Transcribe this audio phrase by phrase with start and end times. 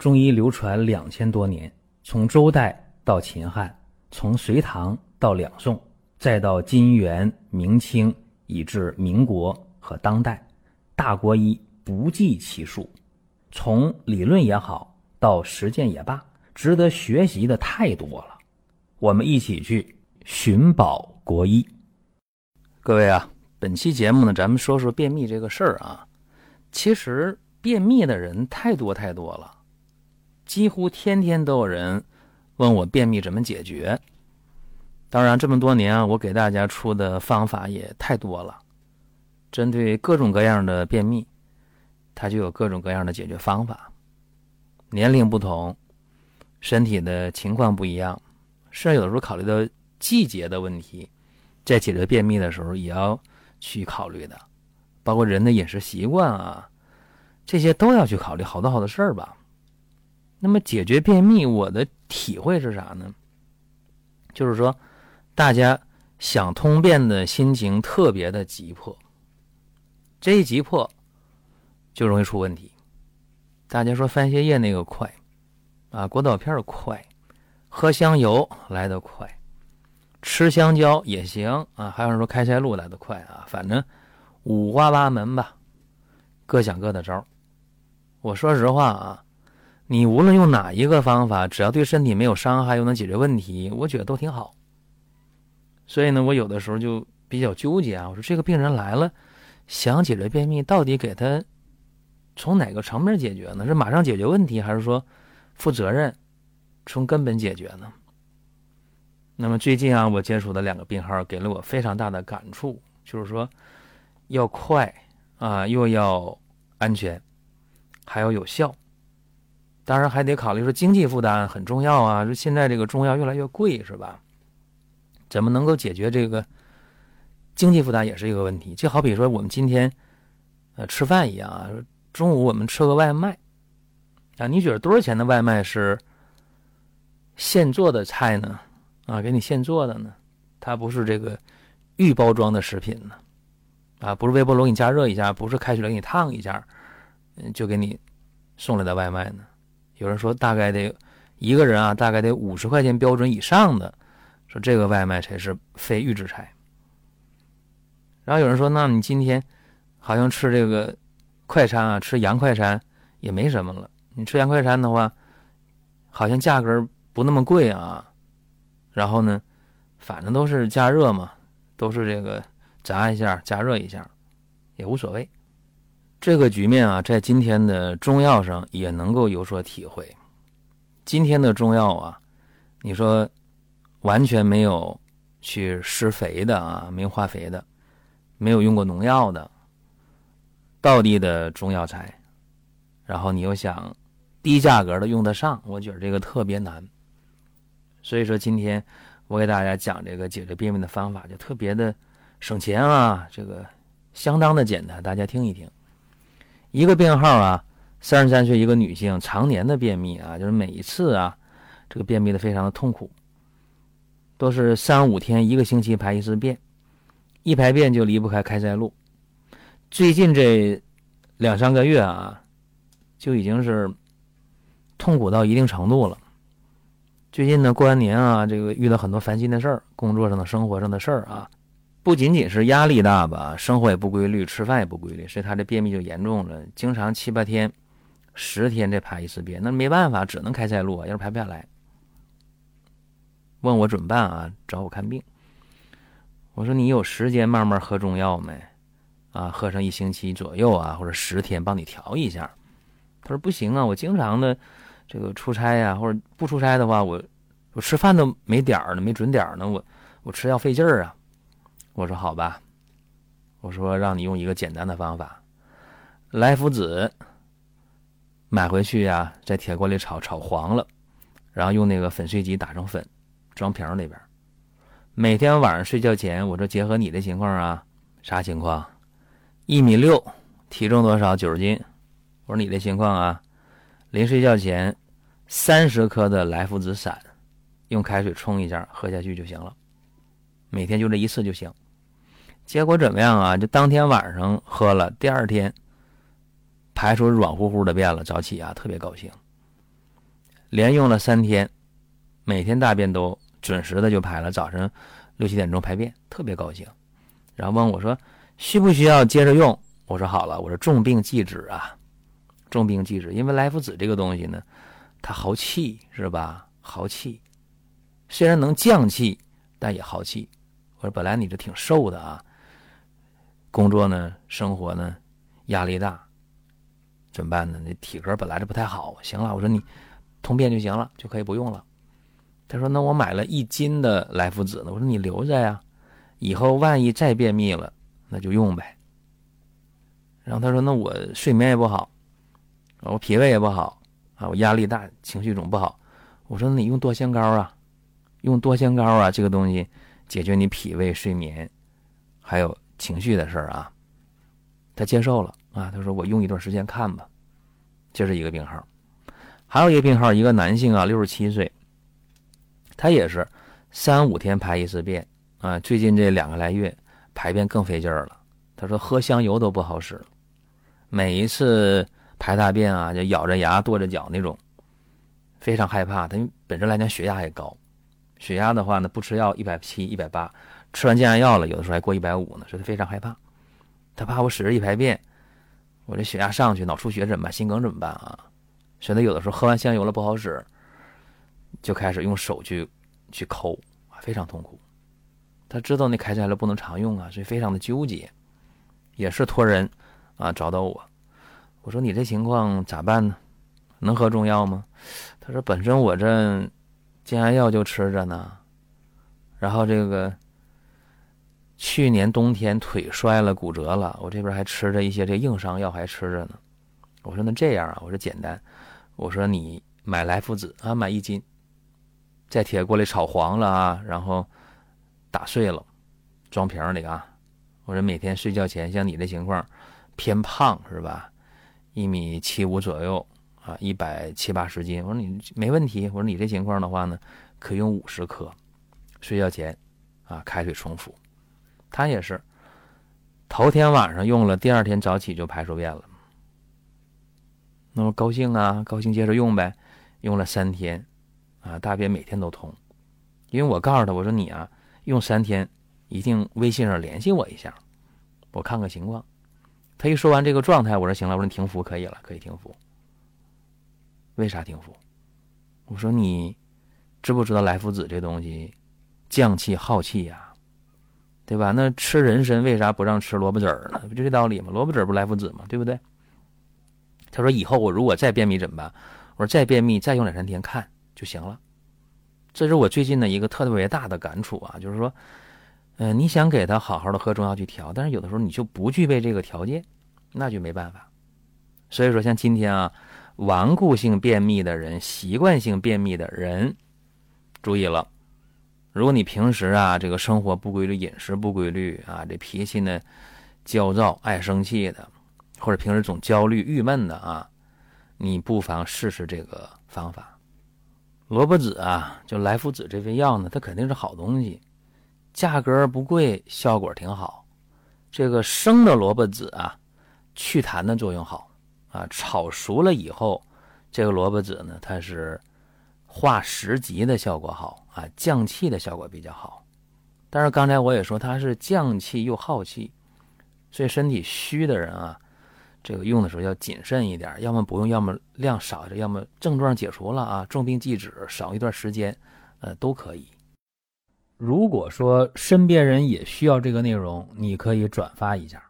[0.00, 1.70] 中医流传两千多年，
[2.02, 3.78] 从周代到秦汉，
[4.10, 5.78] 从隋唐到两宋，
[6.18, 8.12] 再到金元明清，
[8.46, 10.42] 以至民国和当代，
[10.96, 12.90] 大国医不计其数。
[13.50, 18.38] 从理论也好，到实践也罢，值得学习的太多了。
[19.00, 19.94] 我们一起去
[20.24, 21.62] 寻宝国医。
[22.80, 26.06] 各位啊，本期节目呢，咱们说说便秘这个事儿啊。
[26.72, 29.58] 其实便秘的人太多太多了。
[30.50, 32.02] 几乎天天都有人
[32.56, 33.96] 问我便秘怎么解决。
[35.08, 38.58] 当然，这么多年啊，我给大家出的方法也太多了。
[39.52, 41.24] 针对各种各样的便秘，
[42.16, 43.92] 它就有各种各样的解决方法。
[44.90, 45.76] 年龄不同，
[46.58, 48.20] 身体的情况不一样，
[48.72, 49.64] 甚至有的时候考虑到
[50.00, 51.08] 季节的问题，
[51.64, 53.16] 在解决便秘的时候也要
[53.60, 54.36] 去考虑的，
[55.04, 56.68] 包括人的饮食习惯啊，
[57.46, 59.36] 这些都要去考虑，好多好多事儿吧。
[60.40, 63.14] 那么解决便秘，我的体会是啥呢？
[64.32, 64.74] 就是说，
[65.34, 65.78] 大家
[66.18, 68.96] 想通便的心情特别的急迫，
[70.20, 70.90] 这一急迫
[71.92, 72.72] 就容易出问题。
[73.68, 75.12] 大家说番泻叶那个快
[75.90, 77.04] 啊，果导片快，
[77.68, 79.28] 喝香油来得快，
[80.22, 83.82] 吃香蕉也行啊，还有人说开塞露来得快啊，反正
[84.44, 85.54] 五花八门吧，
[86.46, 87.22] 各想各的招
[88.22, 89.22] 我说实话啊。
[89.92, 94.54] 你无论用哪一个方法，只要对身体没有伤害，又能解决问题，我觉得都挺好。
[95.84, 98.08] 所以呢，我有的时候就比较纠结啊。
[98.08, 99.10] 我说这个病人来了，
[99.66, 101.42] 想解决便秘，到底给他
[102.36, 103.66] 从哪个层面解决呢？
[103.66, 105.04] 是马上解决问题，还是说
[105.54, 106.14] 负责任，
[106.86, 107.92] 从根本解决呢？
[109.34, 113.50] 那么最近啊，我接触的两个病号给了我非常大的感触，就是说
[114.28, 114.94] 要快
[115.38, 116.38] 啊，又要
[116.78, 117.20] 安全，
[118.06, 118.72] 还要有效。
[119.90, 124.20] 当然还得考虑说经济负担很重要啊，说现在这个中药越来越贵，是吧？
[125.28, 126.46] 怎么能够解决这个
[127.56, 128.72] 经济负担也是一个问题。
[128.76, 129.90] 就好比说我们今天
[130.76, 131.68] 呃吃饭一样啊，
[132.12, 133.36] 中午我们吃个外卖
[134.38, 135.98] 啊，你觉得多少钱的外卖是
[137.34, 138.60] 现做的菜呢？
[139.06, 140.14] 啊，给你现做的呢？
[140.60, 141.36] 它不是这个
[141.96, 143.16] 预包装的食品呢？
[144.06, 146.64] 啊，不是微波炉给你加热一下，不是开水给你烫一下，
[147.38, 147.98] 嗯，就给你
[148.56, 149.42] 送来的外卖呢？
[150.00, 150.94] 有人说大概得
[151.36, 153.92] 一个人啊，大概得五十块钱标准以上的，
[154.48, 156.50] 说这个外卖才是非预制菜。
[158.24, 159.42] 然后有人说，那你今天
[159.98, 160.96] 好像吃这个
[161.46, 162.80] 快餐啊，吃洋快餐
[163.20, 163.90] 也没什么了。
[164.14, 165.12] 你吃洋快餐的话，
[166.08, 168.10] 好像价格不那么贵啊。
[168.92, 169.40] 然后呢，
[169.98, 171.30] 反正都是加热嘛，
[171.76, 172.42] 都是这个
[172.82, 174.08] 炸一下、加热一下，
[174.76, 175.28] 也无所谓。
[176.20, 180.06] 这个局面啊，在今天的中药上也能够有所体会。
[181.06, 182.20] 今天的中药啊，
[182.82, 183.26] 你说
[184.02, 184.98] 完全没有
[185.40, 187.64] 去施肥的啊，没化肥的，
[188.36, 189.50] 没有用过农药的，
[190.82, 192.14] 道地的中药材，
[193.06, 193.96] 然后你又想
[194.42, 196.86] 低价格的用得上，我觉得这个特别难。
[198.02, 198.84] 所以说，今天
[199.26, 201.94] 我给大家讲这个解决便秘的方法，就特别的
[202.40, 203.64] 省钱啊，这个
[204.12, 205.66] 相当的简单，大家听一听。
[206.72, 207.64] 一个病号啊，
[208.00, 211.36] 三十三岁一个女性，常年的便秘啊，就是每一次啊，
[211.88, 213.10] 这个便秘的非常的痛苦，
[214.36, 216.56] 都是三五天一个星期排一次便，
[217.42, 218.92] 一排便就离不开开塞露。
[219.90, 220.80] 最近这
[221.38, 222.40] 两三个月啊，
[223.18, 223.92] 就已经是
[224.96, 226.16] 痛苦到一定程度了。
[227.32, 231.50] 最近呢，过完年啊，这个遇到很多烦心的事儿，工作上的、生活上的事儿啊。
[232.02, 236.62] 不仅仅是压力大吧，生活也不规律，吃饭也不规律，所以他这便秘就严重了。
[236.74, 237.70] 经常七八天、
[238.34, 241.66] 十天再排一次便，那没办法，只能开塞露啊，要是排不下来。
[243.60, 244.50] 问我怎么办啊？
[244.66, 245.22] 找我看病。
[246.54, 248.58] 我说你有时间慢慢喝中药没？
[249.32, 252.50] 啊，喝上一星期左右啊，或者十天，帮你调一下。
[253.22, 254.56] 他说不行啊，我经常的
[255.06, 257.22] 这个出差呀，或者不出差的话，我
[257.74, 259.84] 我吃饭都没点儿呢，没准点儿呢，我
[260.22, 261.14] 我吃药费劲儿啊。
[262.00, 262.58] 我说好吧，
[263.60, 265.42] 我说让你用一个简单的方法，
[266.30, 267.12] 来福子
[268.48, 270.86] 买回去呀，在铁锅里炒，炒黄了，
[271.52, 273.06] 然后用那个粉碎机打成粉，
[273.54, 274.18] 装瓶里边。
[275.14, 277.84] 每天晚上睡觉前，我说结合你的情况啊，
[278.22, 278.82] 啥情况？
[279.66, 280.24] 一米六，
[280.70, 281.36] 体重多少？
[281.36, 281.78] 九十斤。
[282.46, 283.42] 我说你的情况啊，
[284.08, 284.96] 临睡觉前
[285.48, 287.20] 三十克的来福子散，
[287.88, 289.76] 用开水冲一下，喝下去就行了。
[290.70, 291.70] 每天就这一次就行，
[292.70, 293.56] 结果怎么样啊？
[293.56, 295.74] 就当天晚上喝了，第二天
[296.94, 299.28] 排出软乎乎的便了，早起啊特别高兴。
[300.68, 301.68] 连用了三天，
[302.44, 304.88] 每天大便都准时的就排了，早晨
[305.36, 306.86] 六七点钟排便，特别高兴。
[307.56, 308.16] 然后问我说
[308.56, 309.76] ：“需不需要接着用？”
[310.06, 311.96] 我说：“好了，我说重病忌止啊，
[312.70, 314.62] 重病忌止，因为莱菔子这个东西呢，
[315.20, 316.64] 它耗气是吧？
[316.80, 317.42] 耗气，
[318.28, 319.36] 虽然能降气，
[319.76, 320.48] 但也耗气。
[320.98, 322.40] 我说本来你这挺瘦的啊，
[323.70, 325.16] 工作呢，生活呢，
[325.66, 326.20] 压力大，
[327.32, 327.80] 怎么办呢？
[327.84, 329.16] 那体格本来就不太好。
[329.22, 329.80] 行了，我说你
[330.42, 331.84] 通便就行了，就可以不用了。
[332.66, 335.80] 他说：“那我买了一斤的莱菔子呢。”我说：“你留着呀。”
[336.38, 337.92] 以后万一再便秘了，
[338.28, 338.96] 那就用呗。
[340.44, 342.08] 然后他说：“那我睡眠也不好，
[343.00, 344.00] 我脾胃也不好
[344.36, 345.98] 啊，我压力大，情绪总不好。”
[346.46, 347.74] 我说：“那你用多香膏啊，
[348.42, 349.86] 用多香膏啊，这个东西
[350.28, 351.68] 解决你脾胃、睡眠
[352.40, 353.90] 还有情绪的事儿啊。”
[354.94, 357.26] 他接受了啊，他说：“我用一段时间看吧。”
[358.12, 358.86] 这是一个病号，
[359.66, 361.70] 还有一个病号，一个男性啊，六十七岁，
[362.96, 363.46] 他也是
[363.90, 365.26] 三五天排一次便。
[365.58, 366.94] 啊，最近这两个来月
[367.34, 368.36] 排便更费劲儿了。
[368.76, 370.20] 他说喝香油都不好使，
[371.08, 372.06] 每一次
[372.38, 374.58] 排大便啊，就咬着牙跺着脚那种，
[375.60, 376.26] 非常害怕。
[376.26, 376.36] 他
[376.66, 377.76] 本身来讲血压也高，
[378.38, 380.52] 血压的话呢，不吃药一百七、一百八，
[380.92, 383.36] 吃完降压药了，有的时候还过一百五呢，所以他非常害怕。
[384.16, 385.18] 他怕我使着一排便，
[386.06, 387.52] 我这血压上去，脑出血怎么办？
[387.52, 388.38] 心梗怎么办啊？
[389.00, 390.62] 所以他有的时候喝完香油了不好使，
[391.80, 392.86] 就开始用手去
[393.32, 393.78] 去抠，
[394.20, 394.78] 非常痛苦。
[395.68, 398.30] 他知道那开塞露不能常用啊，所以非常的纠结，
[399.16, 399.88] 也是托人
[400.36, 401.02] 啊找到我。
[401.82, 403.36] 我说你这情况咋办呢？
[404.00, 404.84] 能喝中药吗？
[405.38, 406.68] 他说本身我这
[407.24, 408.52] 降压药就吃着呢，
[409.58, 410.30] 然后这个
[411.80, 416.50] 去年冬天腿摔了骨折了，我这边还吃着一些这硬伤药还吃着呢。
[417.22, 418.60] 我说那这样啊，我说简单，
[419.16, 421.42] 我说你买来福子啊，买一斤，
[422.50, 424.46] 在铁锅里炒黄了啊，然后。
[425.32, 425.80] 打碎了，
[426.50, 427.24] 装瓶里啊！
[427.84, 429.64] 我说每天睡觉前，像你这情况，
[430.16, 431.30] 偏胖是吧？
[431.94, 433.24] 一米七五左右
[433.62, 435.04] 啊，一百七八十斤。
[435.04, 436.08] 我说你没问题。
[436.08, 437.16] 我说你这情况的话呢，
[437.60, 438.50] 可用五十克，
[439.20, 439.76] 睡觉前
[440.24, 441.14] 啊，开水冲服。
[441.90, 442.40] 他也是，
[443.48, 446.04] 头天晚上用了，第二天早起就排出便了。
[447.92, 449.74] 那么高兴啊，高兴接着用呗。
[450.20, 451.04] 用了三天，
[451.60, 452.72] 啊，大便每天都通。
[453.50, 454.70] 因为我告诉他，我说你啊。
[455.04, 455.68] 用三天，
[456.08, 457.74] 一定微信上联系我一下，
[458.52, 459.24] 我看看情况。
[459.96, 462.74] 他一说完这个状态，我说行了，我说你停服可以了，可以停服。
[464.36, 464.94] 为啥停服？
[465.86, 466.56] 我说你
[467.22, 468.72] 知不知道莱菔子这东西
[469.28, 470.49] 降气耗气呀，
[471.50, 471.72] 对吧？
[471.72, 474.00] 那吃人参为啥不让吃萝卜籽儿呢？
[474.08, 474.70] 不就这道理吗？
[474.72, 475.64] 萝卜籽儿不来福子吗？
[475.68, 475.98] 对不对？
[477.32, 478.86] 他说以后我如果再便秘怎么办？
[479.34, 481.58] 我说再便秘再用两三天看就行了。
[482.52, 485.12] 这是我最近的一个特别大的感触啊，就是说，
[485.96, 489.84] 嗯，你想给他好好的喝中药去调，但是有的时候你就不具备这个条件，
[490.32, 491.08] 那就没办法。
[491.90, 492.92] 所以说，像今天啊，
[493.36, 496.76] 顽固性便秘的人、习惯性便秘的人，
[497.60, 498.06] 注意了，
[498.92, 503.00] 如果你平时啊这个生活不规律、饮食不规律啊，这脾气呢
[503.64, 505.08] 焦躁、爱生气的，
[505.58, 507.48] 或者平时总焦虑、郁闷的啊，
[508.16, 510.36] 你不妨试试这个方法。
[511.28, 514.60] 萝卜籽啊，就莱菔子这味药呢，它肯定是好东西，
[515.32, 517.46] 价格不贵，效果挺好。
[518.10, 519.78] 这个生的萝卜籽啊，
[520.34, 521.48] 祛痰的作用好
[521.90, 522.04] 啊。
[522.10, 523.40] 炒熟了以后，
[523.92, 525.40] 这个萝卜籽呢，它是
[526.04, 529.64] 化食积的效果好啊，降气的效果比较好。
[530.28, 532.92] 但是刚才我也说，它是降气又耗气，
[533.70, 535.18] 所以身体虚的人啊。
[535.82, 542.14] 这个用的时候要谨慎一点，要么不用，要么量少着，要么症状解除了啊，重病忌止，少一段时间，
[542.60, 543.26] 呃，都可以。
[544.36, 548.62] 如果说身边人也需要这个内容，你可以转发一下，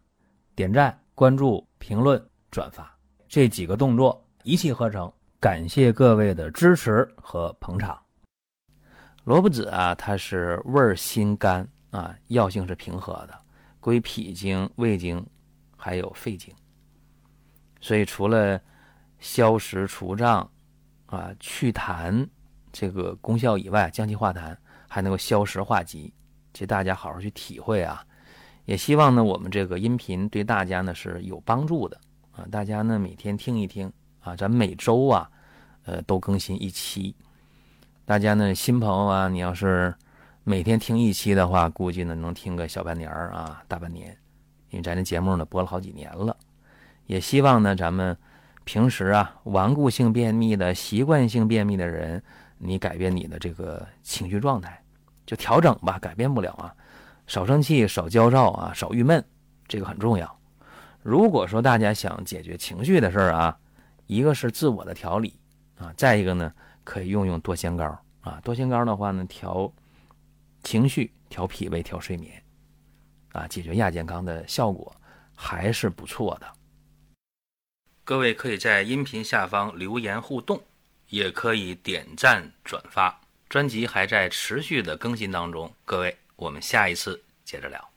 [0.54, 2.96] 点赞、关注、评论、转发
[3.28, 5.12] 这几个动作一气呵成。
[5.40, 8.00] 感谢各位的支持和捧场。
[9.24, 13.38] 萝卜籽啊，它是味辛甘啊，药性是平和的，
[13.78, 15.24] 归脾经、胃经，
[15.76, 16.52] 还有肺经。
[17.80, 18.60] 所以，除了
[19.18, 20.50] 消食除胀、
[21.06, 22.26] 啊祛痰
[22.72, 24.56] 这个功效以外，降气化痰
[24.88, 26.12] 还能够消食化积，
[26.54, 28.04] 其实大家好好去体会啊。
[28.64, 32.00] 也希望呢，我们这个音频对大家呢是有帮助的
[32.30, 32.46] 啊。
[32.50, 35.30] 大家呢每天听一听啊，咱每周啊，
[35.84, 37.14] 呃都更新一期。
[38.10, 39.94] 大家呢新朋友啊，你要是
[40.42, 44.08] 每天听一期的话，估计呢能听个小半年啊，大半年，
[44.70, 46.36] 因为咱这节目呢播了好几年了。
[47.06, 48.16] 也希望呢，咱们
[48.64, 52.20] 平时啊顽固性便秘的、习惯性便秘的人，
[52.58, 54.82] 你改变你的这个情绪状态，
[55.24, 56.74] 就调整吧，改变不了啊，
[57.28, 59.24] 少生气、少焦躁啊，少郁闷，
[59.68, 60.36] 这个很重要。
[61.04, 63.56] 如果说大家想解决情绪的事儿啊，
[64.08, 65.38] 一个是自我的调理
[65.78, 66.52] 啊，再一个呢，
[66.90, 67.85] 可以用用多仙膏
[68.23, 68.40] 啊。
[68.42, 69.73] 多仙膏的话呢，调
[70.64, 72.42] 情绪、调脾胃、调睡眠，
[73.30, 74.92] 啊，解决亚健康的效果
[75.32, 76.52] 还是不错的。
[78.02, 80.61] 各位可以在音频下方留言互动，
[81.11, 83.20] 也可以点赞转发。
[83.49, 87.89] 专辑还在持续的更新当中，各位，我们下一次接着聊。